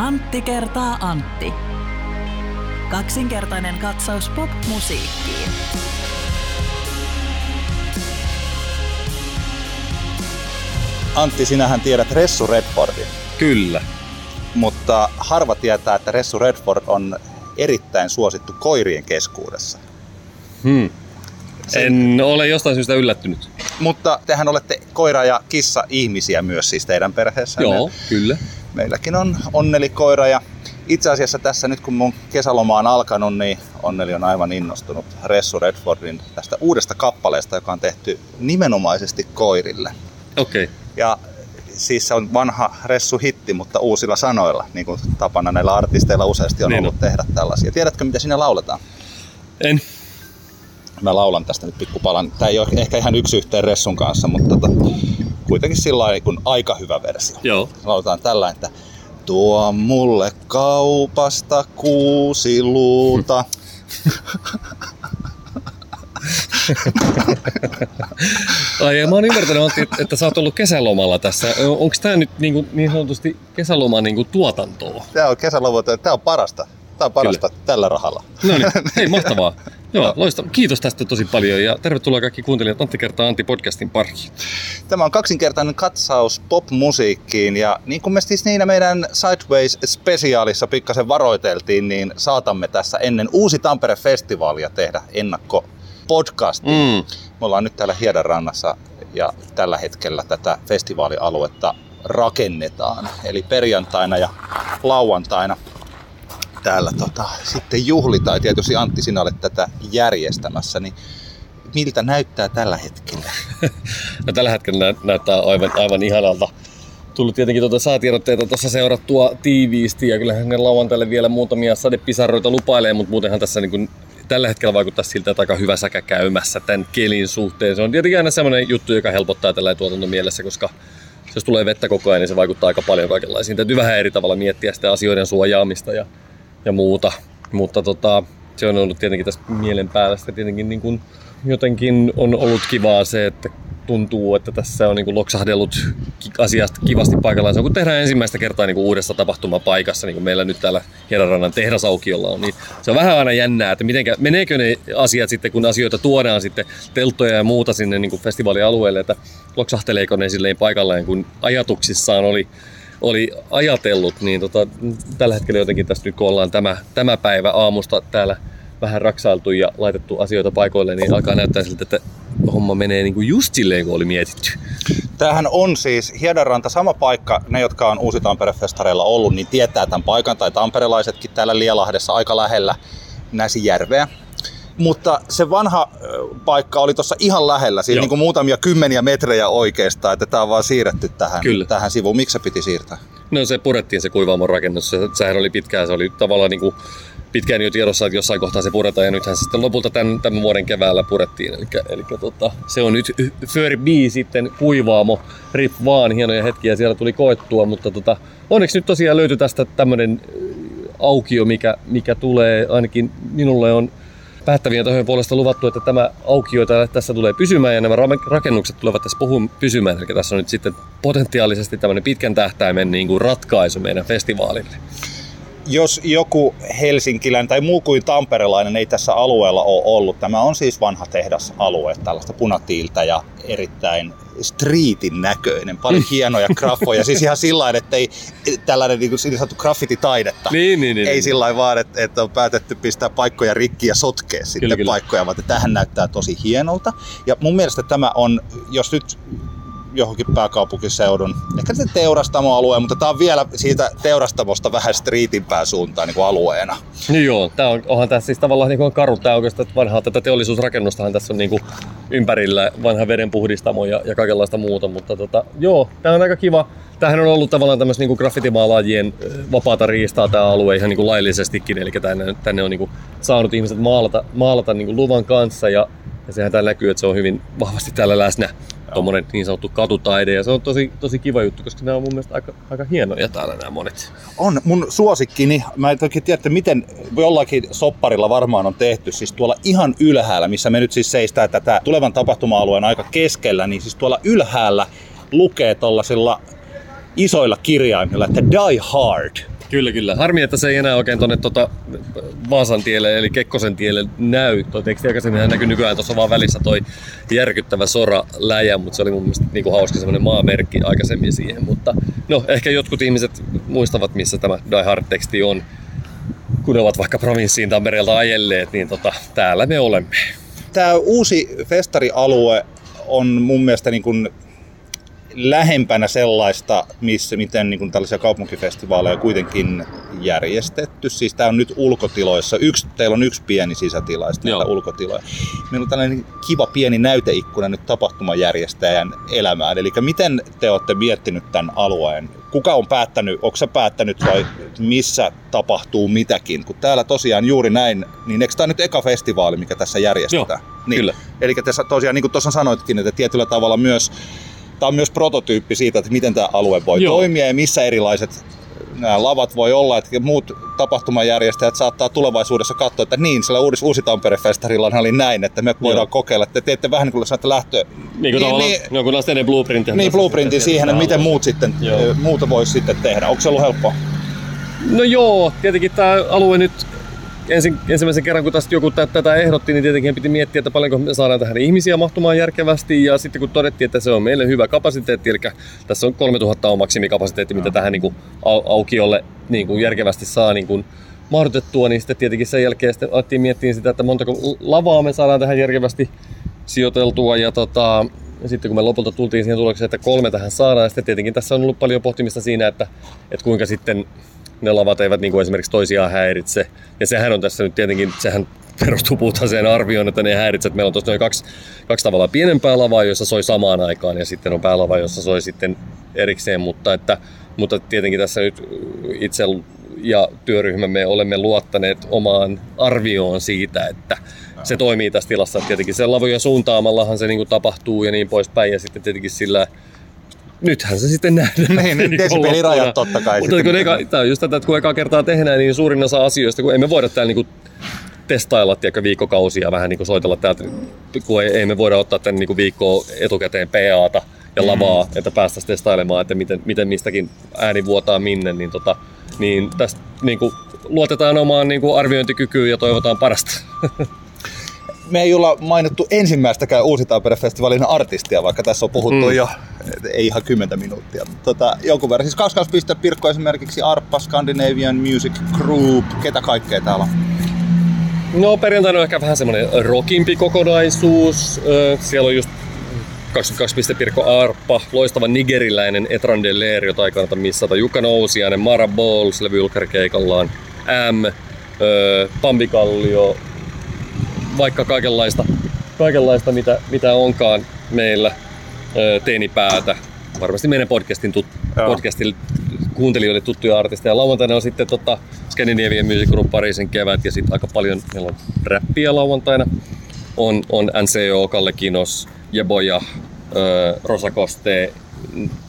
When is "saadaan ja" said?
400.50-400.88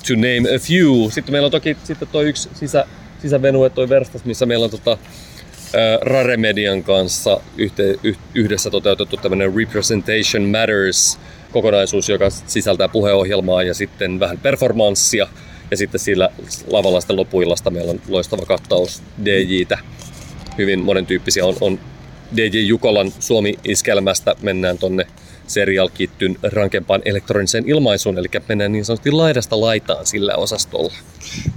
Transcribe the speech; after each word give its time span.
to 0.07 0.13
name 0.15 0.55
a 0.55 0.59
few. 0.59 1.11
Sitten 1.11 1.33
meillä 1.33 1.45
on 1.45 1.51
toki 1.51 1.77
sitten 1.83 2.07
toi 2.11 2.29
yksi 2.29 2.49
sisä, 2.53 2.85
sisävenue, 3.21 3.69
toi 3.69 3.89
Verstas, 3.89 4.25
missä 4.25 4.45
meillä 4.45 4.63
on 4.63 4.71
tota, 4.71 4.97
Rare 6.01 6.37
Median 6.37 6.83
kanssa 6.83 7.41
yhdessä 8.33 8.69
toteutettu 8.69 9.17
tämmöinen 9.17 9.55
Representation 9.55 10.43
Matters 10.43 11.19
kokonaisuus, 11.51 12.09
joka 12.09 12.29
sisältää 12.29 12.87
puheohjelmaa 12.87 13.63
ja 13.63 13.73
sitten 13.73 14.19
vähän 14.19 14.37
performanssia. 14.37 15.27
Ja 15.71 15.77
sitten 15.77 15.99
sillä 15.99 16.29
lavalla 16.67 17.01
sitten 17.01 17.15
lopuillasta 17.15 17.69
meillä 17.69 17.91
on 17.91 18.01
loistava 18.07 18.45
kattaus 18.45 19.03
DJtä. 19.25 19.77
Hyvin 20.57 20.79
monen 20.79 21.05
tyyppisiä 21.05 21.45
on, 21.45 21.55
on 21.61 21.79
DJ 22.37 22.59
Jukolan 22.59 23.11
Suomi-iskelmästä 23.19 24.35
mennään 24.41 24.77
tonne 24.77 25.07
serial 25.47 25.89
kittyn 25.93 26.37
rankempaan 26.43 27.01
elektroniseen 27.05 27.69
ilmaisuun, 27.69 28.17
eli 28.17 28.27
mennään 28.49 28.71
niin 28.71 28.85
sanotusti 28.85 29.11
laidasta 29.11 29.61
laitaan 29.61 30.05
sillä 30.05 30.35
osastolla. 30.35 30.93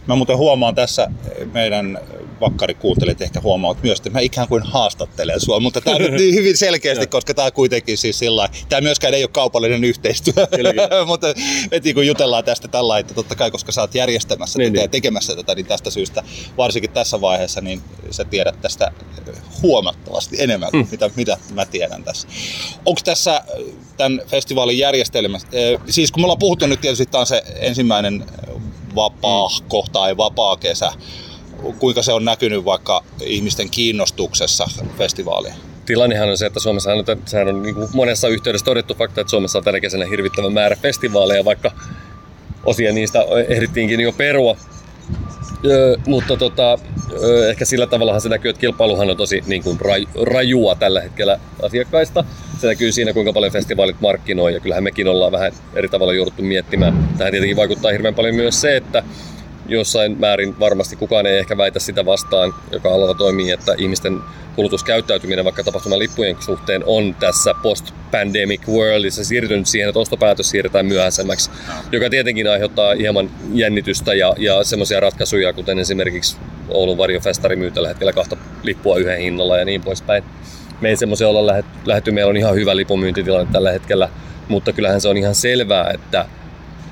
Mä 0.07 0.17
muuten 0.17 0.37
huomaan 0.37 0.75
tässä 0.75 1.11
meidän 1.53 1.99
vakkarikuuntelijat 2.45 3.23
ehkä 3.23 3.41
huomaavat 3.41 3.83
myös, 3.83 3.99
että 3.99 4.11
mä 4.11 4.21
ikään 4.21 4.49
kuin 4.49 4.63
haastattelen 4.63 5.41
sua, 5.41 5.61
mutta 5.61 5.81
tämä 5.81 5.99
nyt 5.99 6.13
niin 6.13 6.35
hyvin 6.35 6.57
selkeästi, 6.57 7.07
koska 7.17 7.35
tämä 7.35 7.51
kuitenkin 7.51 7.99
siis 7.99 8.19
sillä 8.19 8.49
tämä 8.69 8.81
myöskään 8.81 9.15
ei 9.15 9.25
ole 9.25 9.31
kaupallinen 9.33 9.85
yhteistyö, 9.85 10.47
mutta 11.07 11.27
me 11.71 11.81
niin 11.85 11.95
kun 11.95 12.07
jutellaan 12.07 12.45
tästä 12.45 12.69
tällä, 12.69 12.99
että 12.99 13.15
totta 13.15 13.35
kai, 13.35 13.51
koska 13.51 13.73
sä 13.73 13.81
oot 13.81 13.95
järjestämässä 13.95 14.59
Niin, 14.59 14.73
tätä 14.73 14.81
ja 14.81 14.83
niin. 14.83 14.91
tekemässä 14.91 15.37
tätä, 15.37 15.55
niin 15.55 15.67
tästä 15.67 15.91
syystä 15.91 16.23
varsinkin 16.57 16.91
tässä 16.91 17.21
vaiheessa, 17.21 17.61
niin 17.61 17.83
sä 18.11 18.25
tiedät 18.25 18.61
tästä 18.61 18.93
huomattavasti 19.63 20.37
enemmän 20.43 20.71
kuin 20.71 20.89
mitä, 20.91 21.11
mitä 21.17 21.37
mä 21.55 21.67
tiedän 21.67 22.05
tässä. 22.05 22.29
Onko 22.87 23.01
tässä 23.05 23.35
äh, 23.37 23.43
tämän 23.97 24.23
festivaalin 24.27 24.79
järjestelmässä, 24.79 25.49
äh, 25.49 25.83
siis 25.91 26.13
kun 26.13 26.23
me 26.23 26.25
ollaan 26.25 26.39
puhuttu 26.39 26.67
nyt 26.67 26.81
tietysti, 26.81 27.07
tämä 27.07 27.21
on 27.21 27.27
se 27.27 27.43
ensimmäinen 27.57 28.25
vapaahko 28.95 29.87
tai 29.93 30.17
vapaa 30.17 30.57
kesä, 30.57 30.93
kuinka 31.79 32.03
se 32.03 32.13
on 32.13 32.25
näkynyt 32.25 32.65
vaikka 32.65 33.05
ihmisten 33.21 33.71
kiinnostuksessa 33.71 34.69
festivaaliin? 34.99 35.55
Tilannehan 35.87 36.29
on 36.29 36.39
se, 36.39 36.47
että 36.47 36.61
Suomessa 36.61 36.93
on, 36.93 37.05
sehän 37.27 37.49
on 37.49 37.63
niin 37.63 37.75
monessa 37.95 38.29
yhteydessä 38.29 38.65
todettu 38.65 38.95
fakta, 38.95 39.21
että 39.21 39.31
Suomessa 39.31 39.59
on 39.59 39.65
tänä 39.65 39.81
kesänä 39.81 40.07
hirvittävä 40.07 40.51
määrä 40.51 40.77
festivaaleja, 40.77 41.45
vaikka 41.45 41.73
osia 42.65 42.93
niistä 42.93 43.19
ehdittiinkin 43.49 44.01
jo 44.01 44.13
perua. 44.13 44.57
Öö, 45.65 45.97
mutta 46.07 46.37
tota, 46.37 46.79
öö, 47.23 47.51
ehkä 47.51 47.65
sillä 47.65 47.87
tavallahan 47.87 48.21
se 48.21 48.29
näkyy, 48.29 48.49
että 48.49 48.61
kilpailuhan 48.61 49.11
on 49.11 49.17
tosi 49.17 49.43
niin 49.47 49.63
kuin 49.63 49.81
raj, 49.81 50.05
rajua 50.23 50.75
tällä 50.75 51.01
hetkellä 51.01 51.41
asiakkaista. 51.63 52.25
Se 52.61 52.67
näkyy 52.67 52.93
siinä, 52.93 53.13
kuinka 53.13 53.33
paljon 53.33 53.53
festivaalit 53.53 54.01
markkinoi, 54.01 54.55
ja 54.55 54.61
kyllähän 54.61 54.85
mekin 54.85 55.09
ollaan 55.09 55.33
vähän 55.33 55.53
eri 55.75 55.89
tavalla 55.89 56.15
jouduttu 56.15 56.43
miettimään. 56.43 57.09
Tähän 57.19 57.31
tietenkin 57.31 57.57
vaikuttaa 57.57 57.93
hirveän 57.93 58.15
paljon 58.15 58.35
myös 58.35 58.61
se, 58.61 58.77
että 58.77 59.03
jossain 59.67 60.17
määrin 60.21 60.61
varmasti 60.61 60.97
kukaan 60.97 61.27
ei 61.27 61.39
ehkä 61.39 61.57
väitä 61.57 61.79
sitä 61.79 62.07
vastaan, 62.07 62.55
joka 62.73 62.89
alalla 62.89 63.15
toimii, 63.15 63.51
että 63.51 63.75
ihmisten 63.79 64.21
kulutuskäyttäytyminen 64.57 65.45
vaikka 65.45 65.65
tapahtuman 65.65 65.99
lippujen 65.99 66.37
suhteen 66.41 66.83
on 66.87 67.15
tässä 67.15 67.55
post-pandemic 67.63 68.69
worldissa 68.69 69.25
siirtynyt 69.25 69.67
siihen, 69.67 69.89
että 69.89 69.99
ostopäätös 69.99 70.51
siirretään 70.51 70.87
myöhäisemmäksi, 70.87 71.51
joka 71.93 72.11
tietenkin 72.11 72.51
aiheuttaa 72.51 72.95
hieman 72.95 73.31
jännitystä 73.53 74.15
ja, 74.15 74.35
ja 74.39 74.65
semmoisia 74.65 75.01
ratkaisuja, 75.01 75.53
kuten 75.53 75.79
esimerkiksi 75.79 76.37
Oulun 76.69 76.99
Varjofestari 76.99 77.57
myy 77.57 77.71
tällä 77.71 77.89
hetkellä 77.89 78.13
kahta 78.13 78.37
lippua 78.63 78.97
yhden 78.97 79.19
hinnalla 79.19 79.57
ja 79.57 79.65
niin 79.65 79.83
poispäin. 79.83 80.25
Me 80.81 80.89
ei 80.89 80.97
semmoisia 80.97 81.29
olla 81.29 81.55
lähetty, 81.85 82.11
meillä 82.11 82.31
on 82.31 82.37
ihan 82.37 82.55
hyvä 82.55 82.77
lipunmyyntitilanne 82.77 83.53
tällä 83.53 83.73
hetkellä, 83.73 84.09
mutta 84.49 84.73
kyllähän 84.73 85.01
se 85.01 85.09
on 85.09 85.17
ihan 85.17 85.35
selvää, 85.35 85.91
että 85.95 86.27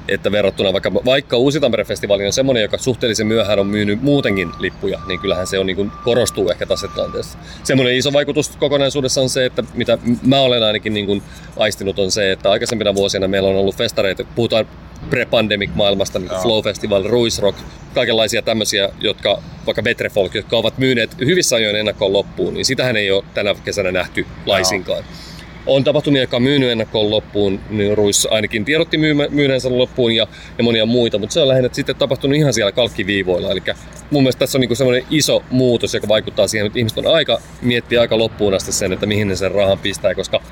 että 0.08 0.32
verrattuna 0.32 0.72
vaikka, 0.72 0.94
vaikka 0.94 1.36
Uusi 1.36 1.60
Tampere-festivaali 1.60 2.26
on 2.26 2.32
semmoinen, 2.32 2.62
joka 2.62 2.78
suhteellisen 2.78 3.26
myöhään 3.26 3.58
on 3.58 3.66
myynyt 3.66 4.02
muutenkin 4.02 4.50
lippuja, 4.58 5.00
niin 5.06 5.20
kyllähän 5.20 5.46
se 5.46 5.58
on, 5.58 5.66
niin 5.66 5.76
kuin, 5.76 5.92
korostuu 6.04 6.50
ehkä 6.50 6.66
tässä 6.66 6.88
tilanteessa. 6.88 7.38
Semmoinen 7.62 7.96
iso 7.96 8.12
vaikutus 8.12 8.48
kokonaisuudessa 8.56 9.20
on 9.20 9.28
se, 9.28 9.46
että 9.46 9.64
mitä 9.74 9.98
mä 10.26 10.40
olen 10.40 10.62
ainakin 10.62 10.94
niin 10.94 11.06
kuin 11.06 11.22
aistinut 11.56 11.98
on 11.98 12.10
se, 12.10 12.32
että 12.32 12.50
aikaisempina 12.50 12.94
vuosina 12.94 13.28
meillä 13.28 13.48
on 13.48 13.56
ollut 13.56 13.76
festareita, 13.76 14.24
puhutaan 14.34 14.66
pre-pandemic-maailmasta, 15.10 16.18
niin 16.18 16.28
kuin 16.28 16.42
Flow 16.42 16.62
Festival, 16.62 17.04
Ruis 17.08 17.38
Rock, 17.38 17.58
kaikenlaisia 17.94 18.42
tämmöisiä, 18.42 18.88
jotka, 19.00 19.42
vaikka 19.66 19.82
Betrefolk, 19.82 20.34
jotka 20.34 20.56
ovat 20.56 20.78
myyneet 20.78 21.18
hyvissä 21.20 21.56
ajoin 21.56 21.76
ennakkoon 21.76 22.12
loppuun, 22.12 22.54
niin 22.54 22.64
sitähän 22.64 22.96
ei 22.96 23.10
ole 23.10 23.24
tänä 23.34 23.54
kesänä 23.64 23.92
nähty 23.92 24.26
laisinkaan. 24.46 25.04
Joo 25.04 25.31
on 25.66 25.84
tapahtumia, 25.84 26.22
jotka 26.22 26.36
on 26.36 26.42
myynyt 26.42 26.70
ennakkoon 26.70 27.10
loppuun, 27.10 27.60
niin 27.70 27.96
Ruiz 27.96 28.26
ainakin 28.30 28.64
tiedotti 28.64 28.98
myyneensä 29.30 29.78
loppuun 29.78 30.12
ja, 30.12 30.26
ja 30.58 30.64
monia 30.64 30.86
muita, 30.86 31.18
mutta 31.18 31.34
se 31.34 31.40
on 31.40 31.48
lähinnä 31.48 31.68
sitten 31.72 31.96
tapahtunut 31.96 32.36
ihan 32.36 32.52
siellä 32.52 32.72
kalkkiviivoilla. 32.72 33.50
Eli 33.50 33.62
mun 34.10 34.22
mielestä 34.22 34.38
tässä 34.38 34.58
on 34.58 34.60
niinku 34.60 34.74
semmoinen 34.74 35.06
iso 35.10 35.44
muutos, 35.50 35.94
joka 35.94 36.08
vaikuttaa 36.08 36.48
siihen, 36.48 36.66
että 36.66 36.78
ihmiset 36.78 36.98
on 36.98 37.06
aika 37.06 37.40
miettiä 37.62 38.00
aika 38.00 38.18
loppuun 38.18 38.54
asti 38.54 38.72
sen, 38.72 38.92
että 38.92 39.06
mihin 39.06 39.28
ne 39.28 39.36
sen 39.36 39.52
rahan 39.52 39.78
pistää, 39.78 40.14
koska 40.14 40.42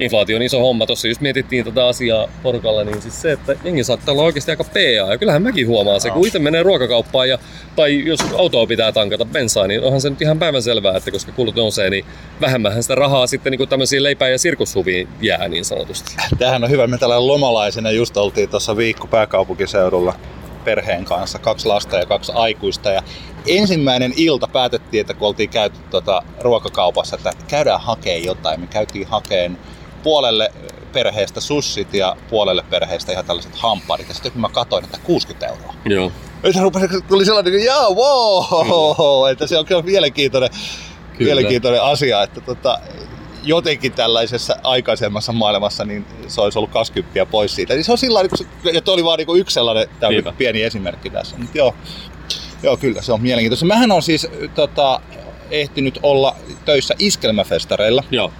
inflaatio 0.00 0.36
on 0.36 0.42
iso 0.42 0.60
homma. 0.60 0.86
Tuossa 0.86 1.08
just 1.08 1.20
mietittiin 1.20 1.64
tätä 1.64 1.86
asiaa 1.86 2.28
porukalla, 2.42 2.84
niin 2.84 3.02
siis 3.02 3.22
se, 3.22 3.32
että 3.32 3.56
jengi 3.64 3.84
saattaa 3.84 4.12
olla 4.12 4.22
oikeasti 4.22 4.50
aika 4.50 4.64
PA. 4.64 5.10
Ja 5.10 5.18
kyllähän 5.18 5.42
mäkin 5.42 5.66
huomaan 5.66 6.00
se, 6.00 6.10
kun 6.10 6.26
itse 6.26 6.38
menee 6.38 6.62
ruokakauppaan 6.62 7.28
ja, 7.28 7.38
tai 7.76 8.04
jos 8.06 8.20
autoa 8.38 8.66
pitää 8.66 8.92
tankata 8.92 9.24
bensaa, 9.24 9.66
niin 9.66 9.82
onhan 9.82 10.00
se 10.00 10.10
nyt 10.10 10.22
ihan 10.22 10.38
päivän 10.38 10.62
selvää, 10.62 10.96
että 10.96 11.10
koska 11.10 11.32
kulut 11.32 11.54
nousee, 11.54 11.90
niin 11.90 12.04
vähemmän 12.40 12.82
sitä 12.82 12.94
rahaa 12.94 13.26
sitten 13.26 13.50
niin 13.50 13.68
tämmöisiin 13.68 14.02
leipää 14.02 14.28
ja 14.28 14.38
sirkushuviin 14.38 15.08
jää 15.20 15.48
niin 15.48 15.64
sanotusti. 15.64 16.16
Tämähän 16.38 16.64
on 16.64 16.70
hyvä. 16.70 16.86
Me 16.86 16.98
tällä 16.98 17.26
lomalaisena 17.26 17.90
just 17.90 18.16
oltiin 18.16 18.48
tuossa 18.48 18.76
viikko 18.76 19.06
pääkaupunkiseudulla 19.06 20.14
perheen 20.64 21.04
kanssa, 21.04 21.38
kaksi 21.38 21.66
lasta 21.66 21.96
ja 21.96 22.06
kaksi 22.06 22.32
aikuista. 22.34 22.90
Ja 22.90 23.02
ensimmäinen 23.46 24.12
ilta 24.16 24.48
päätettiin, 24.48 25.00
että 25.00 25.14
kun 25.14 25.28
oltiin 25.28 25.50
käyty 25.50 25.76
tuota 25.90 26.22
ruokakaupassa, 26.40 27.16
että 27.16 27.32
käydään 27.48 27.80
hakemaan 27.80 28.24
jotain. 28.24 28.60
Me 28.60 28.66
käytiin 28.66 29.06
hakeen 29.06 29.58
puolelle 30.02 30.52
perheestä 30.92 31.40
sussit 31.40 31.94
ja 31.94 32.16
puolelle 32.30 32.64
perheestä 32.70 33.12
ihan 33.12 33.24
tällaiset 33.24 33.54
hamparit. 33.54 34.08
Ja 34.08 34.14
sitten 34.14 34.32
kun 34.32 34.40
mä 34.40 34.48
katsoin, 34.48 34.84
että 34.84 34.98
60 35.04 35.46
euroa. 35.46 35.74
Joo. 35.84 36.12
Ja 36.42 36.52
se 36.52 36.60
rupesi, 36.60 36.86
tuli 37.08 37.24
sellainen, 37.24 37.54
että 37.54 37.66
jaa, 37.66 37.90
wow, 37.90 39.30
että 39.30 39.46
se 39.46 39.58
on 39.58 39.66
kyllä 39.66 39.82
mielenkiintoinen, 39.82 40.50
kyllä. 41.18 41.28
mielenkiintoinen 41.28 41.82
asia, 41.82 42.22
että 42.22 42.40
tota, 42.40 42.80
jotenkin 43.42 43.92
tällaisessa 43.92 44.56
aikaisemmassa 44.62 45.32
maailmassa 45.32 45.84
niin 45.84 46.06
se 46.26 46.40
olisi 46.40 46.58
ollut 46.58 46.70
20 46.70 47.26
pois 47.26 47.54
siitä. 47.54 47.74
Niin 47.74 47.84
se 47.84 47.92
on 47.92 47.98
sillä 47.98 48.22
niin 48.22 48.74
ja 48.74 48.80
toi 48.80 48.94
oli 48.94 49.04
vaan 49.04 49.18
niin 49.18 49.40
yksi 49.40 49.54
sellainen 49.54 49.86
pieni 50.38 50.62
esimerkki 50.62 51.10
tässä. 51.10 51.36
Mutta 51.38 51.58
joo, 51.58 51.74
joo, 52.62 52.76
kyllä 52.76 53.02
se 53.02 53.12
on 53.12 53.22
mielenkiintoista. 53.22 53.66
Mähän 53.66 53.92
on 53.92 54.02
siis 54.02 54.26
tota, 54.54 55.00
ehtinyt 55.50 55.98
olla 56.02 56.36
töissä 56.64 56.94
iskelmäfestareilla. 56.98 58.04
Joo. 58.10 58.32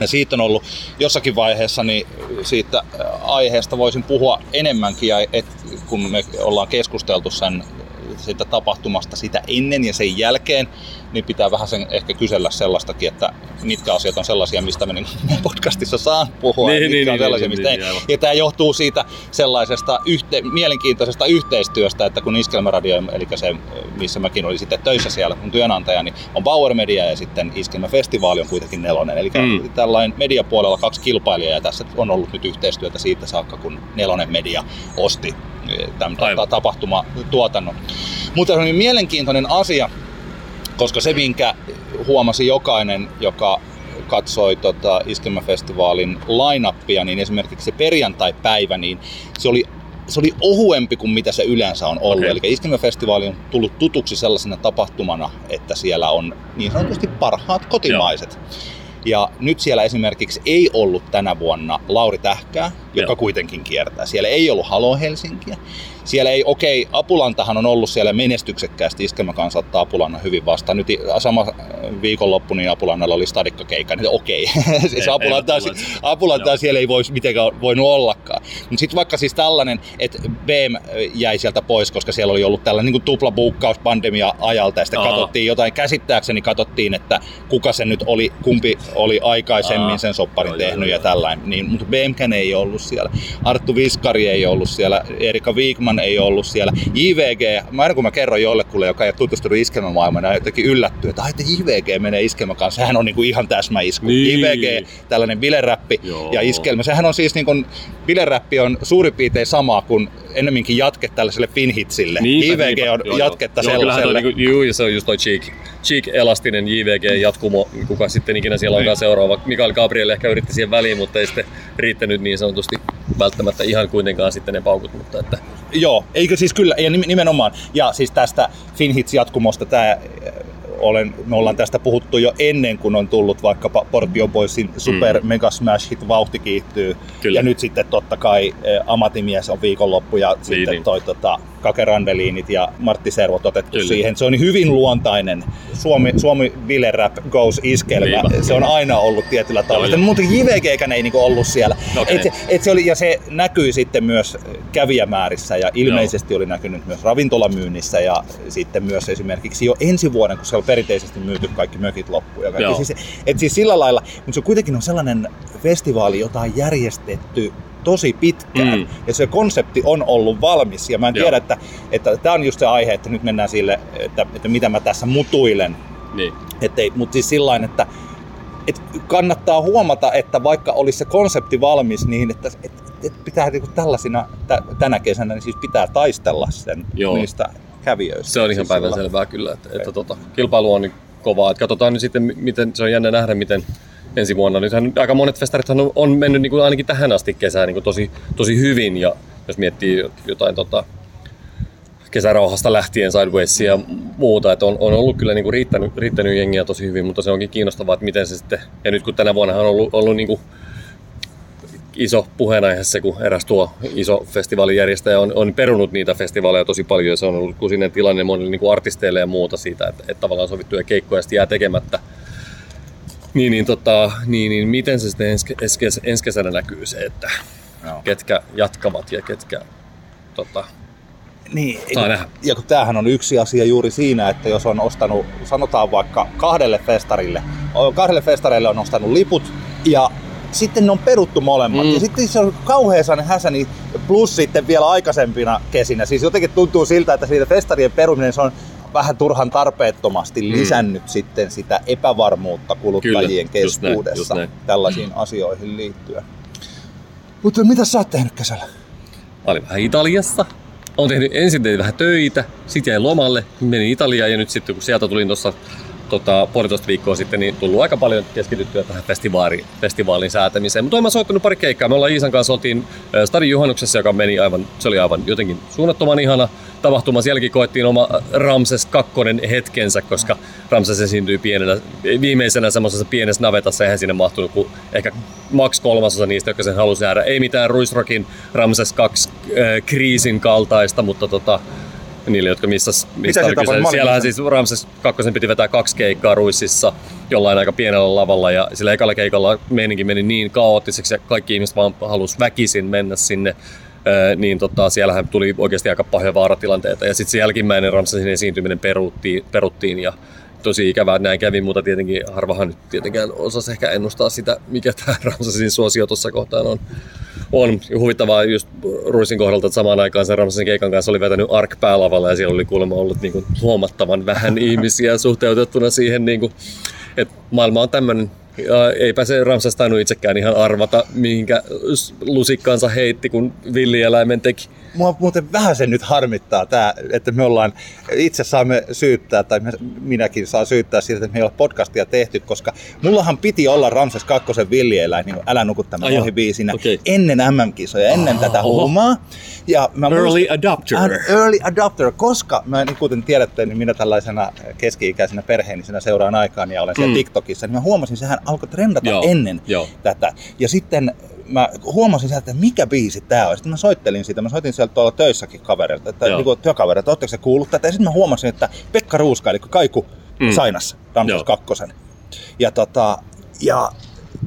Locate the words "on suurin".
108.58-109.12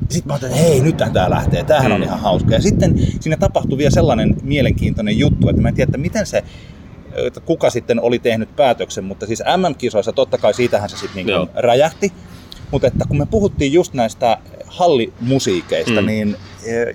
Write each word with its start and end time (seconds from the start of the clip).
sitten 0.10 0.28
mä 0.28 0.34
ajattelin, 0.34 0.56
että 0.56 0.68
hei, 0.68 0.82
nythän 0.82 1.14
tää 1.14 1.30
lähtee, 1.30 1.64
tämähän 1.64 1.92
mm. 1.92 1.96
on 1.96 2.04
ihan 2.04 2.20
hauska. 2.20 2.54
Ja 2.54 2.62
sitten 2.62 2.96
siinä 3.20 3.38
tapahtui 3.38 3.78
vielä 3.78 3.92
sellainen 3.92 4.36
mielenkiintoinen 4.44 5.20
juttu, 5.20 5.50
että 5.50 5.62
mä 5.62 5.68
en 5.70 5.76
tiedä, 5.76 5.90
että 5.90 5.98
miten 5.98 6.26
se 6.26 6.44
että 7.28 7.40
kuka 7.40 7.70
sitten 7.70 8.00
oli 8.02 8.20
tehnyt 8.20 8.56
päätöksen, 8.56 9.04
mutta 9.04 9.26
siis 9.26 9.44
MM-kisoissa 9.58 10.14
totta 10.14 10.38
kai 10.38 10.54
siitähän 10.54 10.90
se 10.90 10.98
sitten 10.98 11.26
niin 11.26 11.50
räjähti. 11.56 12.14
Mutta 12.72 12.88
että 12.88 13.06
kun 13.08 13.18
me 13.18 13.26
puhuttiin 13.26 13.74
just 13.74 13.94
näistä 13.94 14.38
hallimusiikeista, 14.66 16.02
Mm. 16.02 16.08
niin 16.08 16.36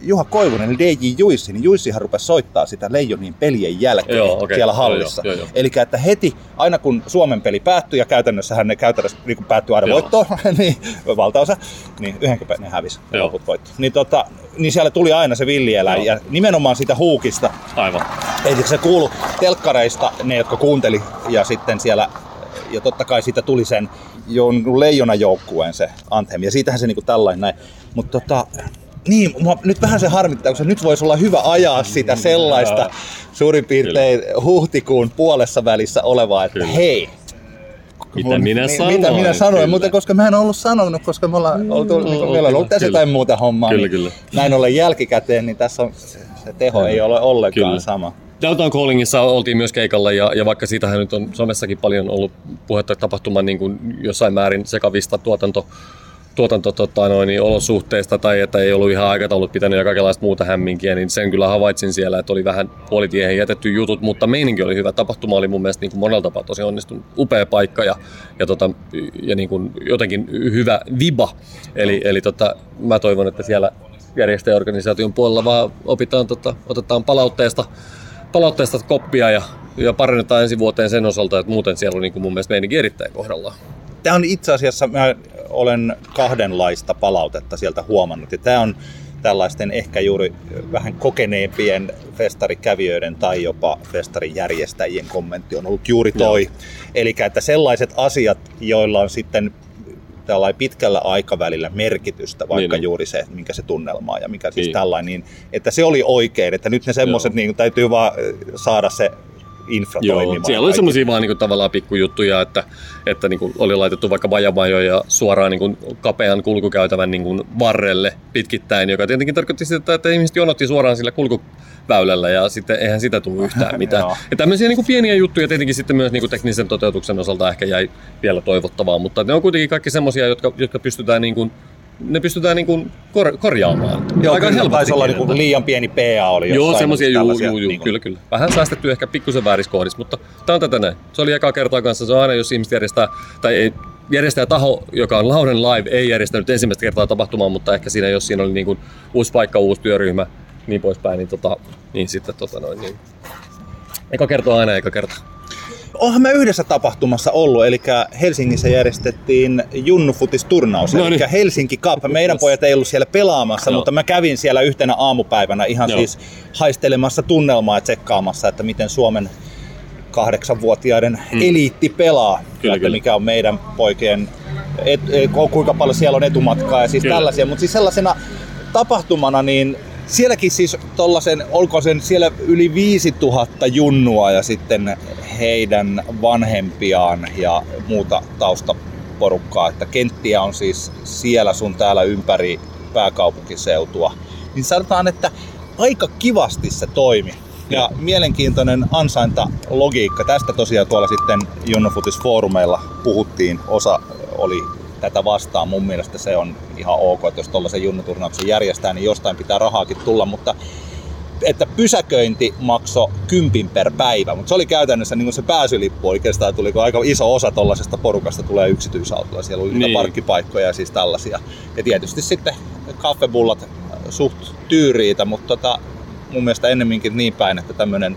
Juha 0.03 0.25
Koivunen, 0.25 0.69
eli 0.69 0.79
DJ 0.79 1.15
Juissi, 1.19 1.53
niin 1.53 1.65
Juissihan 1.65 2.03
rupesi 2.03 2.25
soittaa 2.25 2.67
sitä 2.67 2.87
Leijonin 2.91 3.35
pelien 3.35 3.81
jälkeen 3.81 4.19
Joo, 4.19 4.43
okei. 4.43 4.55
siellä 4.55 4.73
hallissa. 4.73 5.23
joo, 5.25 5.35
joo, 5.35 5.45
joo. 5.45 5.49
Eli 5.55 5.71
että 5.77 5.99
heti, 5.99 6.35
aina 6.57 6.79
kun 6.79 7.03
Suomen 7.07 7.41
peli 7.41 7.61
päättyi, 7.61 7.99
ja 7.99 8.05
käytännössähän 8.05 8.67
ne 8.67 8.77
käytännössä 8.77 9.19
niin 9.27 9.45
päättyi 9.45 9.75
aina 9.75 9.87
Joo. 9.87 9.95
voittoon, 10.01 10.27
niin 10.59 10.77
valtaosa, 11.17 11.57
niin 12.01 12.17
yhdenkin 12.21 12.49
ne 12.59 12.69
hävisi, 12.69 13.01
Joo. 13.13 13.25
loput 13.25 13.47
voitto. 13.47 13.71
Niin, 13.79 13.93
tota, 13.93 14.25
niin 14.59 14.73
siellä 14.73 14.91
tuli 14.91 15.13
aina 15.13 15.35
se 15.35 15.47
villieläin, 15.47 16.05
ja 16.05 16.21
nimenomaan 16.31 16.77
sitä 16.77 16.95
huukista, 16.95 17.51
Aivan. 17.77 18.07
Eli 18.45 18.63
se 18.63 18.79
kuulu 18.79 19.11
telkkareista 19.41 20.13
ne, 20.23 20.37
jotka 20.37 20.57
kuunteli 20.57 21.01
ja 21.29 21.45
sitten 21.45 21.81
siellä, 21.81 22.09
ja 22.71 22.81
totta 22.81 23.05
kai 23.05 23.23
siitä 23.23 23.43
tuli 23.43 23.65
sen 23.65 23.89
leijona 24.79 25.15
joukkueen 25.15 25.75
se 25.75 25.91
Anthem, 26.11 26.43
ja 26.43 26.51
siitähän 26.51 26.79
se 26.79 26.87
niinku 26.87 27.03
tällainen 27.03 27.41
näin. 27.41 27.55
Mutta 27.95 28.21
tota, 28.21 28.47
niin, 29.09 29.35
mua 29.41 29.57
nyt 29.65 29.83
vähän 29.83 30.01
se 30.01 30.09
harmittaa, 30.09 30.53
koska 30.53 30.65
nyt 30.65 30.83
voisi 30.85 31.05
olla 31.05 31.17
hyvä 31.17 31.41
ajaa 31.45 31.83
sitä 31.83 32.17
sellaista 32.17 32.91
suurin 33.33 33.65
piirtein 33.65 34.21
huhtikuun 34.45 35.11
puolessa 35.11 35.65
välissä 35.65 36.03
olevaa, 36.03 36.45
että 36.45 36.53
Kyllä. 36.53 36.67
hei, 36.67 37.09
Mitä 38.15 38.29
mun- 38.29 38.43
minä 38.43 38.63
mi- 38.63 38.77
sanoin? 38.77 38.95
Mitä 38.97 39.13
minä 39.13 39.33
sanoin, 39.33 39.55
kyllä. 39.55 39.67
mutta 39.67 39.91
koska 39.91 40.15
mä 40.15 40.29
en 40.29 40.35
ollut 40.35 40.57
sanonut, 40.57 41.03
koska 41.03 41.29
me 41.29 41.37
ollaan 41.37 41.73
oltu, 41.73 42.01
niin 42.01 42.19
kuin, 42.19 42.31
meillä 42.33 42.49
on 42.49 42.55
ollut 42.55 42.69
tässä 42.69 42.87
kyllä. 42.87 42.99
jotain 42.99 43.13
muuta 43.13 43.37
hommaa, 43.37 43.71
Kyllä, 43.71 43.83
niin 43.83 43.91
kyllä. 43.91 44.11
näin 44.35 44.55
ollen 44.55 44.75
jälkikäteen, 44.75 45.47
niin 45.47 45.57
tässä 45.57 45.83
on, 45.83 45.93
se, 45.97 46.19
se 46.45 46.53
teho 46.53 46.87
ei 46.87 47.01
ole 47.01 47.21
ollenkaan 47.21 47.69
Kyllä. 47.71 47.81
sama. 47.81 48.13
Downtown 48.43 48.71
Callingissa 48.71 49.21
oltiin 49.21 49.57
myös 49.57 49.73
keikalla 49.73 50.13
ja, 50.13 50.31
ja 50.37 50.45
vaikka 50.45 50.67
siitähän 50.67 50.99
nyt 50.99 51.13
on 51.13 51.29
somessakin 51.33 51.79
paljon 51.79 52.11
ollut 52.11 52.33
puhetta 52.67 52.97
tapahtuman 52.97 53.47
niin 53.47 53.59
kuin 53.59 53.79
jossain 54.01 54.35
määrin 54.35 54.67
sekavista 54.67 55.19
tuotanto, 55.19 55.67
tuotanto 56.35 56.73
tota, 56.73 57.09
noin, 57.09 57.27
niin 57.27 57.43
olosuhteista 57.43 58.19
tai 58.19 58.41
että 58.41 58.59
ei 58.59 58.73
ollut 58.73 58.91
ihan 58.91 59.07
aikataulut 59.07 59.53
pitänyt 59.53 59.79
ja 59.79 59.85
kaikenlaista 59.85 60.23
muuta 60.23 60.45
hämminkiä, 60.45 60.95
niin 60.95 61.11
sen 61.11 61.31
kyllä 61.31 61.49
havaitsin 61.49 61.93
siellä, 61.93 62.19
että 62.19 62.33
oli 62.33 62.45
vähän 62.45 62.71
puolitiehen 62.91 63.37
jätetty 63.37 63.73
jutut, 63.73 64.01
mutta 64.01 64.27
meininki 64.27 64.63
oli 64.63 64.75
hyvä. 64.75 64.93
Tapahtuma 64.93 65.37
oli 65.37 65.49
mun 65.49 65.63
mielestä 65.63 65.81
niin 65.81 65.91
kuin 65.91 66.01
monella 66.01 66.23
tapaa 66.23 66.43
tosi 66.43 66.63
onnistunut. 66.63 67.05
Upea 67.19 67.47
paikka 67.47 67.85
ja, 67.85 67.97
ja, 68.39 68.47
tota, 68.47 68.71
ja 69.23 69.37
niin 69.37 69.49
kuin 69.49 69.73
jotenkin 69.87 70.29
hyvä 70.33 70.81
viba. 70.99 71.29
Eli, 71.77 72.01
eli 72.05 72.21
tota, 72.21 72.57
mä 72.79 72.99
toivon, 72.99 73.29
että 73.29 73.43
siellä 73.43 73.71
järjestäjäorganisaation 74.17 75.13
puolella, 75.13 75.45
vaan 75.45 75.73
opitaan, 75.85 76.27
tota, 76.27 76.55
otetaan 76.67 77.05
palautteesta, 77.05 77.65
palautteesta 78.33 78.79
koppia 78.79 79.31
ja, 79.31 79.43
ja 79.77 79.93
parannetaan 79.93 80.43
ensi 80.43 80.59
vuoteen 80.59 80.91
sen 80.91 81.07
osalta, 81.07 81.39
että 81.39 81.53
muuten 81.53 81.77
siellä 81.77 81.97
on 81.97 82.03
niin 82.03 82.13
kuin 82.13 82.23
mun 82.23 82.33
mielestä 82.33 82.53
meininki 82.53 82.77
erittäin 82.77 83.13
kohdallaan. 83.13 83.57
Tämä 84.05 84.17
on 84.17 84.25
itse 84.25 84.53
asiassa, 84.53 84.87
mä 84.87 85.15
olen 85.51 85.97
kahdenlaista 86.15 86.95
palautetta 86.95 87.57
sieltä 87.57 87.83
huomannut. 87.83 88.33
Ja 88.33 88.39
tämä 88.39 88.61
on 88.61 88.77
tällaisten 89.23 89.71
ehkä 89.71 90.01
juuri 90.01 90.33
vähän 90.73 90.95
kokeneempien 90.95 91.93
festarikävijöiden 92.17 93.15
tai 93.17 93.43
jopa 93.43 93.79
festarijärjestäjien 93.93 95.07
kommentti 95.09 95.57
on 95.57 95.67
ollut 95.67 95.89
juuri 95.89 96.13
toi. 96.13 96.51
Eli 96.95 97.15
että 97.19 97.41
sellaiset 97.41 97.95
asiat, 97.97 98.39
joilla 98.61 99.01
on 99.01 99.11
sitten 99.11 99.51
tällainen 100.27 100.59
pitkällä 100.59 100.99
aikavälillä 100.99 101.71
merkitystä, 101.75 102.49
vaikka 102.49 102.61
Niin, 102.61 102.71
niin. 102.71 102.83
juuri 102.83 103.07
se, 103.07 103.25
minkä 103.35 103.53
se 103.53 103.63
tunnelma 103.63 104.13
on 104.13 104.23
ja 104.23 104.29
mikä 104.29 104.51
siis 104.51 104.67
Niin. 104.67 104.73
tällainen, 104.73 105.07
niin 105.07 105.25
että 105.53 105.71
se 105.71 105.85
oli 105.85 106.03
oikein, 106.07 106.55
että 106.55 106.71
nyt 106.71 106.87
ne 106.87 106.93
semmoiset 106.93 107.35
niin 107.35 107.57
täytyy 107.57 107.91
vaan 107.91 108.13
saada 108.57 108.91
se 108.91 109.11
infra 109.69 110.01
Joo, 110.05 110.17
toimimaan. 110.17 110.45
siellä 110.45 110.67
oli 110.67 110.75
semmoisia 110.75 111.07
vaan 111.07 111.23
niinku 111.23 111.35
tavallaan 111.35 111.71
pikkujuttuja, 111.71 112.41
että, 112.41 112.65
että 113.07 113.29
niinku 113.29 113.53
oli 113.59 113.77
laitettu 113.77 114.11
vaikka 114.11 114.29
bajamajoja 114.29 115.05
suoraan 115.09 115.51
niinku 115.51 115.79
kapean 116.01 116.43
kulkukäytävän 116.43 117.11
niinku 117.11 117.47
varrelle 117.59 118.13
pitkittäin, 118.33 118.91
joka 118.91 119.07
tietenkin 119.07 119.35
tarkoitti 119.35 119.65
sitä, 119.65 119.95
että 119.95 120.09
ihmiset 120.09 120.37
jonotti 120.37 120.67
suoraan 120.67 120.97
sillä 120.97 121.11
kulkuväylällä 121.11 122.31
ja 122.31 122.49
sitten 122.49 122.79
eihän 122.79 123.01
sitä 123.01 123.21
tullut 123.21 123.45
yhtään 123.45 123.79
mitään. 123.85 124.05
Ja 124.31 124.37
tämmöisiä 124.37 124.69
niinku 124.69 124.85
pieniä 124.87 125.15
juttuja 125.15 125.49
tietenkin 125.49 125.75
sitten 125.75 125.97
myös 125.97 126.13
niinku 126.13 126.29
teknisen 126.29 126.69
toteutuksen 126.69 127.19
osalta 127.19 127.49
ehkä 127.49 127.65
jäi 127.65 127.91
vielä 128.23 128.41
toivottavaa, 128.41 128.99
mutta 128.99 129.25
ne 129.25 129.33
on 129.33 129.43
kuitenkin 129.43 129.71
kaikki 129.71 129.91
semmoisia, 129.91 130.27
jotka, 130.27 130.53
jotka 130.57 130.79
pystytään 130.79 131.23
niinku 131.23 131.51
ne 132.01 132.21
pystytään 132.21 132.57
niinku 132.57 132.87
kor- 133.13 133.37
korjaamaan. 133.37 134.07
Joo, 134.23 134.35
Aika 134.35 134.51
kyllä 134.51 134.71
taisi 134.71 134.93
olla 134.93 135.07
niin 135.07 135.29
liian 135.37 135.63
pieni 135.65 135.89
PA 135.89 136.29
oli 136.29 136.55
Joo, 136.55 136.79
semmoisia, 136.79 137.09
juu, 137.09 137.31
juu, 137.33 137.41
juu, 137.41 137.57
niin 137.57 137.69
kuin- 137.69 137.85
kyllä, 137.85 137.99
kyllä. 137.99 138.19
Vähän 138.31 138.53
säästetty 138.53 138.91
ehkä 138.91 139.07
pikkusen 139.07 139.45
väärissä 139.45 139.73
kohdissa, 139.73 139.99
mutta 139.99 140.19
tämä 140.47 140.55
on 140.55 140.61
tätä 140.61 140.79
näin. 140.79 140.97
Se 141.13 141.23
oli 141.23 141.33
eka 141.33 141.53
kertaa 141.53 141.83
kanssa, 141.83 142.07
se 142.07 142.13
on 142.13 142.21
aina, 142.21 142.35
jos 142.35 142.53
ihmiset 142.53 142.73
järjestää, 142.73 143.09
tai 143.41 143.55
ei, 143.55 143.73
järjestää 144.11 144.47
taho, 144.47 144.85
joka 144.93 145.19
on 145.19 145.29
Lauren 145.29 145.63
Live, 145.63 145.91
ei 145.91 146.09
järjestänyt 146.09 146.51
ensimmäistä 146.51 146.81
kertaa 146.81 147.07
tapahtumaa, 147.07 147.49
mutta 147.49 147.75
ehkä 147.75 147.91
siinä, 147.91 148.09
jos 148.09 148.27
siinä 148.27 148.43
oli 148.43 148.53
niin 148.53 148.67
kuin 148.67 148.79
uusi 149.15 149.33
paikka, 149.33 149.59
uusi 149.59 149.81
työryhmä, 149.81 150.27
niin 150.67 150.81
poispäin, 150.81 151.19
niin, 151.19 151.29
tota, 151.29 151.57
niin 151.93 152.09
sitten 152.09 152.35
tota 152.35 152.61
noin, 152.61 152.81
niin. 152.81 152.95
Eka 154.13 154.27
kertaa 154.27 154.59
aina 154.59 154.75
eka 154.77 154.91
kerta. 154.91 155.15
Onhan 155.99 156.23
me 156.23 156.33
yhdessä 156.33 156.65
tapahtumassa 156.65 157.31
ollut, 157.31 157.67
eli 157.67 157.81
Helsingissä 158.21 158.69
järjestettiin 158.69 159.63
Junnufutis-turnaus, 159.73 160.95
No 160.95 161.07
eli 161.07 161.17
niin. 161.17 161.29
Helsinki 161.29 161.77
Cup. 161.77 162.03
Meidän 162.09 162.39
pojat 162.41 162.63
ei 162.63 162.75
ollut 162.75 162.89
siellä 162.89 163.07
pelaamassa, 163.07 163.71
Joo. 163.71 163.79
mutta 163.79 163.91
mä 163.91 164.03
kävin 164.03 164.39
siellä 164.39 164.61
yhtenä 164.61 164.95
aamupäivänä 164.99 165.65
ihan 165.65 165.91
Joo. 165.91 165.99
siis 165.99 166.19
haistelemassa 166.59 167.23
tunnelmaa 167.23 167.77
ja 167.77 167.81
tsekkaamassa, 167.81 168.49
että 168.49 168.63
miten 168.63 168.89
Suomen 168.89 169.31
kahdeksanvuotiaiden 170.11 171.19
Mm. 171.33 171.43
eliitti 171.43 171.89
pelaa. 171.89 172.41
Kyllä, 172.63 172.75
että 172.75 172.85
kyllä. 172.85 172.97
mikä 172.97 173.15
on 173.15 173.23
meidän 173.23 173.59
poikien, 173.77 174.29
et, 174.85 175.01
et, 175.13 175.31
kuinka 175.51 175.75
paljon 175.75 175.95
siellä 175.95 176.17
on 176.17 176.25
etumatkaa 176.25 176.83
ja 176.83 176.89
siis 176.89 177.03
Kyllä. 177.03 177.15
tällaisia. 177.17 177.47
Mutta 177.47 177.61
siis 177.61 177.73
sellaisena 177.73 178.17
tapahtumana, 178.73 179.43
niin 179.43 179.77
sielläkin 180.07 180.51
siis 180.51 180.77
tollasen, 180.97 181.45
olko 181.53 181.81
sen 181.81 182.01
siellä 182.01 182.31
yli 182.39 182.75
5000 182.75 183.67
junnua 183.67 184.31
ja 184.31 184.43
sitten 184.43 184.97
heidän 185.39 186.03
vanhempiaan 186.23 187.29
ja 187.37 187.63
muuta 187.89 188.23
taustaporukkaa, 188.39 189.69
että 189.69 189.87
kenttiä 189.87 190.43
on 190.43 190.55
siis 190.55 190.93
siellä 191.05 191.53
sun 191.53 191.75
täällä 191.75 192.03
ympäri 192.03 192.61
pääkaupunkiseutua. 192.95 194.15
Niin 194.55 194.65
sanotaan, 194.65 195.09
että 195.09 195.31
aika 195.79 196.09
kivasti 196.19 196.71
se 196.71 196.87
toimi. 196.87 197.35
Ja 197.71 197.91
mielenkiintoinen 197.99 198.85
ansaintalogiikka. 198.93 200.25
Tästä 200.25 200.53
tosiaan 200.53 200.87
tuolla 200.87 201.09
sitten 201.09 201.41
Junnofutis-foorumeilla 201.67 202.81
puhuttiin. 203.05 203.61
Osa 203.69 204.01
oli 204.39 204.63
tätä 205.01 205.25
vastaan. 205.25 205.69
Mun 205.69 205.85
mielestä 205.85 206.19
se 206.19 206.37
on 206.37 206.57
ihan 206.77 206.95
ok, 206.99 207.25
että 207.25 207.41
jos 207.41 207.49
tuollaisen 207.49 207.83
junnuturnauksen 207.83 208.49
järjestää, 208.49 208.93
niin 208.93 209.05
jostain 209.05 209.37
pitää 209.37 209.59
rahaakin 209.59 209.97
tulla. 210.05 210.27
Mutta 210.27 210.55
että 211.43 211.67
pysäköinti 211.67 212.55
maksoi 212.59 213.09
kympin 213.27 213.69
per 213.69 213.91
päivä, 213.97 214.35
mutta 214.35 214.49
se 214.49 214.55
oli 214.55 214.67
käytännössä 214.67 215.17
niin 215.17 215.33
se 215.33 215.43
pääsylippu 215.43 216.09
oikeastaan 216.09 216.55
tuli, 216.55 216.73
kun 216.73 216.83
aika 216.83 217.01
iso 217.05 217.35
osa 217.35 217.51
tuollaisesta 217.51 217.99
porukasta 217.99 218.43
tulee 218.43 218.69
yksityisautolla. 218.69 219.43
Siellä 219.43 219.65
oli 219.65 219.75
Niin. 219.75 219.93
parkkipaikkoja 219.93 220.67
ja 220.67 220.73
siis 220.73 220.91
tällaisia. 220.91 221.41
Ja 221.77 221.83
tietysti 221.83 222.23
sitten 222.23 222.55
kaffebullat 222.99 223.69
suht 224.11 224.37
tyyriitä, 224.69 225.25
mutta 225.25 225.47
tota, 225.47 225.79
mun 226.31 226.45
mielestä 226.45 226.69
ennemminkin 226.69 227.17
niin 227.17 227.33
päin, 227.33 227.59
että 227.59 227.73
tämmöinen 227.73 228.17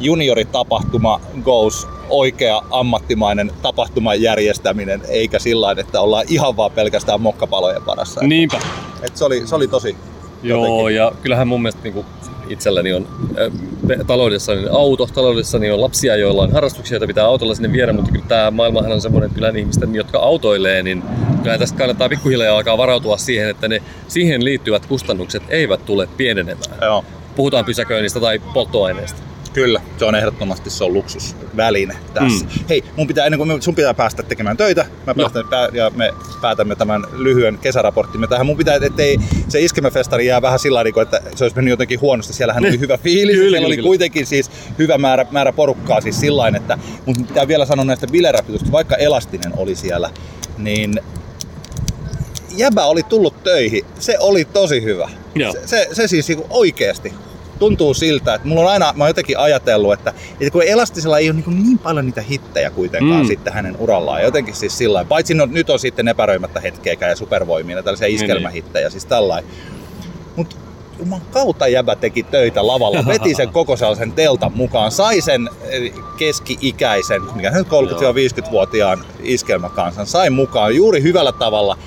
junioritapahtuma 0.00 1.20
goes 1.42 1.86
oikea 2.08 2.62
ammattimainen 2.70 3.50
tapahtuman 3.62 4.22
järjestäminen, 4.22 5.02
eikä 5.08 5.38
sillä 5.38 5.66
tavalla, 5.66 5.80
että 5.80 6.00
ollaan 6.00 6.24
ihan 6.28 6.56
vaan 6.56 6.70
pelkästään 6.70 7.20
mokkapalojen 7.20 7.86
varassa. 7.86 8.20
Niinpä. 8.20 8.58
Et 9.02 9.16
se, 9.16 9.24
oli, 9.24 9.46
se 9.46 9.54
oli 9.54 9.68
tosi 9.68 9.96
Joo, 10.42 10.66
jotenkin. 10.66 10.96
ja 10.96 11.12
kyllähän 11.22 11.48
mun 11.48 11.62
mielestä 11.62 11.82
niin 11.82 12.04
itselläni 12.48 12.92
on 12.92 13.08
äh, 13.40 14.06
taloudessani 14.06 14.66
auto, 14.70 15.06
taloudessani 15.06 15.70
on 15.70 15.80
lapsia, 15.80 16.16
joilla 16.16 16.42
on 16.42 16.52
harrastuksia, 16.52 16.94
joita 16.94 17.06
pitää 17.06 17.24
autolla 17.24 17.54
sinne 17.54 17.72
viedä, 17.72 17.92
mutta 17.92 18.12
kyllä 18.12 18.24
tämä 18.28 18.50
maailmahan 18.50 18.92
on 18.92 19.00
semmoinen, 19.00 19.26
että 19.26 19.34
kyllä 19.34 19.52
ne 19.52 19.58
ihmisten, 19.58 19.94
jotka 19.94 20.18
autoilee, 20.18 20.82
niin 20.82 21.02
kyllä 21.42 21.58
tästä 21.58 21.78
kannattaa 21.78 22.08
pikkuhiljaa 22.08 22.56
alkaa 22.56 22.78
varautua 22.78 23.16
siihen, 23.16 23.50
että 23.50 23.68
ne 23.68 23.82
siihen 24.08 24.44
liittyvät 24.44 24.86
kustannukset 24.86 25.42
eivät 25.48 25.84
tule 25.86 26.08
pienenemään. 26.16 26.78
Joo. 26.82 27.04
Puhutaan 27.36 27.64
pysäköinnistä 27.64 28.20
tai 28.20 28.38
polttoaineesta. 28.38 29.33
Kyllä, 29.54 29.80
se 29.98 30.04
on 30.04 30.14
ehdottomasti 30.14 30.70
se 30.70 30.84
on 30.84 30.92
luksusväline 30.92 31.96
tässä. 32.14 32.44
Mm. 32.44 32.64
Hei, 32.68 32.84
mun 32.96 33.06
pitää, 33.06 33.26
ennen 33.26 33.38
kuin 33.38 33.62
sun 33.62 33.74
pitää 33.74 33.94
päästä 33.94 34.22
tekemään 34.22 34.56
töitä, 34.56 34.86
mä 35.06 35.14
päästän, 35.14 35.48
pää, 35.50 35.68
ja 35.72 35.90
me 35.90 36.12
päätämme 36.40 36.76
tämän 36.76 37.04
lyhyen 37.12 37.58
kesäraporttimme 37.58 38.26
tähän. 38.26 38.46
Mun 38.46 38.56
pitää, 38.56 38.78
ettei 38.82 39.18
se 39.48 39.60
iskemäfestari 39.60 40.26
jää 40.26 40.42
vähän 40.42 40.58
sillä 40.58 40.84
tavalla, 40.84 41.02
että 41.02 41.36
se 41.36 41.44
olisi 41.44 41.56
mennyt 41.56 41.70
jotenkin 41.70 42.00
huonosti. 42.00 42.32
Siellähän 42.32 42.64
oli 42.64 42.80
hyvä 42.80 42.98
fiilis, 42.98 43.36
Kyllä, 43.36 43.50
siellä 43.50 43.66
oli 43.66 43.76
kyllä. 43.76 43.86
kuitenkin 43.86 44.26
siis 44.26 44.50
hyvä 44.78 44.98
määrä, 44.98 45.26
määrä 45.30 45.52
porukkaa 45.52 46.00
siis 46.00 46.20
sillä 46.20 46.48
että 46.56 46.78
mun 47.06 47.26
pitää 47.26 47.48
vielä 47.48 47.66
sanoa 47.66 47.84
näistä 47.84 48.06
bileräpytystä, 48.06 48.72
vaikka 48.72 48.96
Elastinen 48.96 49.52
oli 49.56 49.74
siellä, 49.74 50.10
niin 50.58 51.00
jäbä 52.56 52.84
oli 52.84 53.02
tullut 53.02 53.42
töihin. 53.42 53.84
Se 53.98 54.16
oli 54.20 54.44
tosi 54.44 54.82
hyvä. 54.82 55.10
Joo. 55.34 55.52
Se, 55.52 55.60
se, 55.66 55.88
se 55.92 56.08
siis 56.08 56.28
niinku 56.28 56.46
oikeasti 56.50 57.12
tuntuu 57.64 57.94
siltä, 57.94 58.34
että 58.34 58.48
mulla 58.48 58.62
on 58.62 58.68
aina, 58.68 58.92
mä 58.96 59.04
oon 59.04 59.08
jotenkin 59.08 59.38
ajatellut, 59.38 59.92
että, 59.92 60.12
että 60.40 60.50
kun 60.50 60.62
Elastisella 60.62 61.18
ei 61.18 61.30
ole 61.30 61.36
niin, 61.46 61.64
niin 61.64 61.78
paljon 61.78 62.06
niitä 62.06 62.20
hittejä 62.20 62.70
kuitenkaan 62.70 63.20
Mm. 63.22 63.26
sitten 63.26 63.52
hänen 63.52 63.76
urallaan. 63.78 64.22
Jotenkin 64.22 64.54
siis 64.54 64.78
sillä. 64.78 65.04
Paitsi 65.04 65.34
no, 65.34 65.46
nyt 65.46 65.70
on 65.70 65.78
sitten 65.78 66.08
epäröimättä 66.08 66.60
hetkeäkään 66.60 67.10
ja 67.10 67.16
supervoimia, 67.16 67.82
tällaisia 67.82 68.06
Niin, 68.06 68.14
iskelmähittejä, 68.16 68.90
siis 68.90 69.04
tällainen. 69.06 69.50
Mutta 70.36 70.56
juman 70.98 71.20
kautta 71.30 71.68
jäbä 71.68 71.96
teki 71.96 72.22
töitä 72.22 72.66
lavalla, 72.66 73.06
veti 73.12 73.34
sen 73.34 73.48
koko 73.48 73.76
sellaisen 73.76 74.12
teltan 74.12 74.52
mukaan, 74.54 74.90
sai 74.90 75.20
sen 75.20 75.50
keski-ikäisen, 76.18 77.22
mikä 77.34 77.50
nyt 77.50 77.66
30-50-vuotiaan 77.68 79.04
iskelmäkansan, 79.22 80.06
sai 80.06 80.30
mukaan 80.30 80.76
juuri 80.76 81.02
hyvällä 81.02 81.32
tavalla 81.32 81.78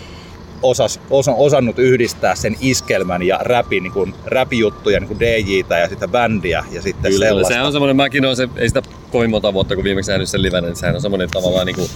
osas, 0.61 0.99
osa, 1.09 1.31
osannut 1.33 1.79
yhdistää 1.79 2.35
sen 2.35 2.55
iskelmän 2.61 3.23
ja 3.23 3.39
räpin, 3.41 3.83
niin 3.83 3.93
kuin, 3.93 4.13
räpijuttuja, 4.25 4.99
niin 4.99 5.07
kuin 5.07 5.19
DJtä 5.19 5.77
ja 5.77 5.89
sitä 5.89 6.07
bändiä 6.07 6.65
ja 6.71 6.81
sitten 6.81 7.11
Kyllä, 7.11 7.25
sellaista. 7.25 7.53
se 7.53 7.61
on 7.61 7.71
semmoinen, 7.71 7.95
mäkin 7.95 8.25
on 8.25 8.35
se, 8.35 8.49
ei 8.55 8.67
sitä 8.67 8.81
kovin 9.11 9.29
monta 9.29 9.53
vuotta, 9.53 9.75
kun 9.75 9.83
viimeksi 9.83 10.11
nähnyt 10.11 10.29
sen 10.29 10.41
livenä, 10.41 10.67
niin 10.67 10.75
sehän 10.75 10.95
on 10.95 11.01
semmoinen 11.01 11.29
tavallaan 11.29 11.65
niin 11.65 11.75
kuin, 11.75 11.89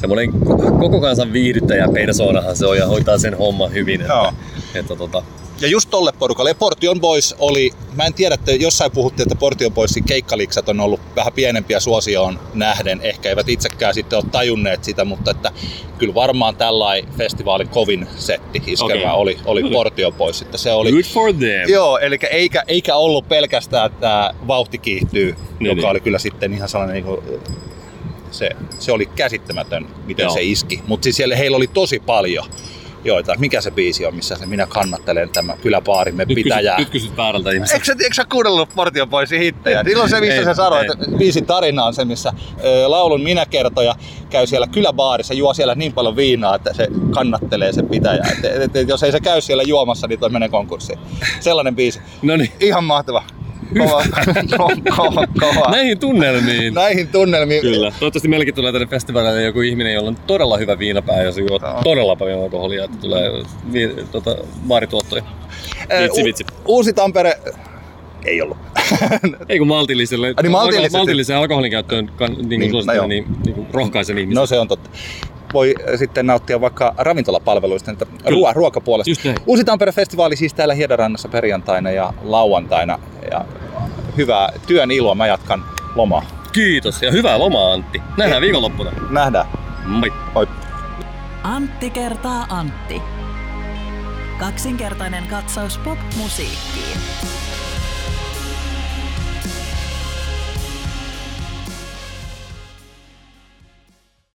semmoinen 0.00 0.28
ko- 0.32 0.78
koko 0.80 1.00
kansan 1.00 1.32
viihdyttäjä 1.32 1.88
persoonahan 1.94 2.56
se 2.56 2.66
on 2.66 2.78
ja 2.78 2.86
hoitaa 2.86 3.18
sen 3.18 3.38
homman 3.38 3.72
hyvin. 3.72 4.00
Että, 4.00 4.12
Joo. 4.12 4.32
että, 4.74 4.96
tota, 4.96 5.22
Ja 5.60 5.68
just 5.68 5.90
tolle 5.90 6.12
porukalle. 6.12 6.50
Ja 6.50 6.54
Portion 6.54 7.00
Boys 7.00 7.34
oli, 7.38 7.70
mä 7.94 8.04
en 8.04 8.14
tiedä, 8.14 8.34
että 8.34 8.52
jossain 8.52 8.90
puhuttiin, 8.90 9.26
että 9.26 9.38
Portion 9.38 9.72
Boysin 9.72 10.04
keikkaliksat 10.04 10.68
on 10.68 10.80
ollut 10.80 11.00
vähän 11.16 11.32
pienempiä 11.32 11.80
suosioon 11.80 12.38
nähden. 12.54 13.00
Ehkä 13.00 13.28
eivät 13.28 13.48
itsekään 13.48 13.94
sitten 13.94 14.16
ole 14.16 14.24
tajunneet 14.32 14.84
sitä, 14.84 15.04
mutta 15.04 15.30
että 15.30 15.52
kyllä 15.98 16.14
varmaan 16.14 16.56
tällainen 16.56 17.10
festivaalin 17.18 17.68
kovin 17.68 18.08
setti 18.16 18.62
iskelmä 18.66 19.12
Okei. 19.14 19.36
oli, 19.44 19.62
oli. 19.62 19.70
Portion 19.70 20.12
Boys. 20.12 20.42
Että 20.42 20.58
se 20.58 20.72
oli, 20.72 20.90
good 20.90 21.04
for 21.04 21.32
them. 21.32 21.68
Joo, 21.68 21.98
eli 21.98 22.18
eikä, 22.30 22.64
eikä 22.68 22.96
ollut 22.96 23.28
pelkästään, 23.28 23.86
että 23.92 24.34
vauhti 24.48 24.78
kiihtyy, 24.78 25.34
Niin, 25.60 25.66
joka 25.66 25.80
niin. 25.80 25.90
oli 25.90 26.00
kyllä 26.00 26.18
sitten 26.18 26.54
ihan 26.54 26.68
sellainen, 26.68 26.94
niin 26.94 27.04
kuin, 27.04 27.20
se, 28.30 28.50
se 28.78 28.92
oli 28.92 29.06
käsittämätön, 29.06 29.86
miten 30.06 30.24
Joo. 30.24 30.34
se 30.34 30.42
iski. 30.42 30.82
Mutta 30.86 31.04
siis 31.04 31.16
siellä 31.16 31.36
heillä 31.36 31.56
oli 31.56 31.66
tosi 31.66 31.98
paljon 31.98 32.44
joita. 33.04 33.34
Mikä 33.38 33.60
se 33.60 33.70
biisi 33.70 34.06
on, 34.06 34.14
missä 34.14 34.36
se 34.36 34.46
minä 34.46 34.66
kannattelen 34.66 35.28
tämä 35.30 35.56
kyläpaarimme 35.62 36.24
Nyt 36.24 36.34
pitäjää. 36.34 36.76
kysyt, 36.76 36.92
nyt 36.92 37.02
kysyt 37.02 37.16
väärältä 37.16 37.50
ihmiseltä. 37.50 37.74
Eikö 37.76 37.84
sä, 37.86 37.92
eikö 38.04 38.14
sä 38.14 38.24
kuunnellut 38.32 38.68
Portion 38.74 39.08
Boysin 39.10 39.40
hittejä? 39.40 39.84
Silloin 39.84 40.10
se, 40.10 40.20
missä 40.20 40.34
Ei, 40.38 40.44
se 40.44 40.54
sanoi, 40.54 40.80
ei. 40.84 40.88
että 40.92 41.16
biisin 41.18 41.46
tarina 41.46 41.84
on 41.84 41.94
se, 41.94 42.04
missä 42.04 42.32
ö, 42.64 42.90
laulun 42.90 43.20
minä 43.20 43.46
kertoja 43.46 43.94
käy 44.30 44.46
siellä 44.46 44.66
kyläbaarissa, 44.66 45.34
juo 45.34 45.54
siellä 45.54 45.74
niin 45.74 45.92
paljon 45.92 46.16
viinaa, 46.16 46.54
että 46.54 46.72
se 46.74 46.88
kannattelee 47.10 47.72
sen 47.72 47.86
pitäjää. 47.88 48.26
Et, 48.38 48.44
et, 48.44 48.62
et, 48.62 48.76
et, 48.76 48.88
jos 48.88 49.02
ei 49.02 49.12
se 49.12 49.20
käy 49.20 49.40
siellä 49.40 49.62
juomassa, 49.62 50.06
niin 50.06 50.20
toi 50.20 50.30
menee 50.30 50.48
konkurssiin. 50.48 50.98
Sellainen 51.40 51.76
biisi. 51.76 52.00
No 52.22 52.36
niin, 52.36 52.52
Ihan 52.60 52.84
mahtava. 52.84 53.22
Kova, 53.78 54.02
kova, 54.56 54.70
kova, 54.96 55.26
kova. 55.40 55.70
näihin 55.70 55.98
tunnelmiin. 55.98 56.74
Näihin 56.74 57.08
tunnelmiin. 57.08 57.60
Kyllä. 57.60 57.90
Toivottavasti 57.90 58.28
meilläkin 58.28 58.54
tulee 58.54 58.72
tänne 58.72 58.86
festivaalille 58.86 59.42
joku 59.42 59.60
ihminen, 59.60 59.94
jolla 59.94 60.08
on 60.08 60.16
todella 60.26 60.56
hyvä 60.56 60.78
viinapää 60.78 61.22
ja 61.22 61.32
se 61.32 61.40
juo 61.40 61.58
Joo. 61.62 61.80
todella 61.84 62.16
paljon 62.16 62.42
alkoholia, 62.42 62.84
että 62.84 62.96
tulee 63.00 63.30
vi, 63.72 63.94
tota, 64.12 64.36
baarituottoja. 64.68 65.22
Ö, 65.92 66.02
Vitsi, 66.02 66.20
U- 66.20 66.24
vitsi. 66.24 66.44
Uusi 66.66 66.92
Tampere... 66.92 67.38
Ei 68.24 68.42
ollut. 68.42 68.56
Ei 69.48 69.58
kun 69.58 69.68
maltilliselle, 69.68 70.34
niin 70.42 70.50
maltillisesti. 70.52 70.98
maltilliseen 70.98 71.38
alkoholin 71.38 71.70
käyttöön 71.70 72.10
kan, 72.16 72.32
niin, 72.32 72.48
Niin, 72.48 72.60
niin, 72.60 72.86
no 72.86 72.92
joo. 72.92 73.06
niin, 73.06 73.26
niin 73.46 73.66
rohkaisen 73.72 74.18
ihmisiä. 74.18 74.40
No 74.40 74.46
se 74.46 74.58
on 74.58 74.68
totta. 74.68 74.90
Voi 75.54 75.74
äh, 75.80 75.98
sitten 75.98 76.26
nauttia 76.26 76.60
vaikka 76.60 76.94
ravintolapalveluista, 76.98 77.90
että 77.90 78.06
ruoa, 78.26 78.52
ruokapuolesta. 78.52 79.10
Just 79.10 79.24
näin. 79.24 79.36
Uusi 79.46 79.64
Tampere-festivaali 79.64 80.36
siis 80.36 80.54
täällä 80.54 80.74
Hiedarannassa 80.74 81.28
perjantaina 81.28 81.90
ja 81.90 82.12
lauantaina. 82.22 82.98
Ja 83.30 83.44
hyvää 84.16 84.48
työn 84.66 84.90
iloa, 84.90 85.14
mä 85.14 85.26
jatkan 85.26 85.64
lomaa. 85.94 86.22
Kiitos 86.52 87.02
ja 87.02 87.10
hyvää 87.10 87.38
lomaa 87.38 87.72
Antti. 87.72 88.02
Nähdään 88.16 88.42
viikonloppuna. 88.42 88.92
Nähdään. 89.10 89.46
Moi. 89.86 90.12
Moi. 90.34 90.48
Antti 91.42 91.90
kertaa 91.90 92.46
Antti. 92.48 93.02
Kaksinkertainen 94.38 95.26
katsaus 95.26 95.78
pop-musiikkiin. 95.78 96.98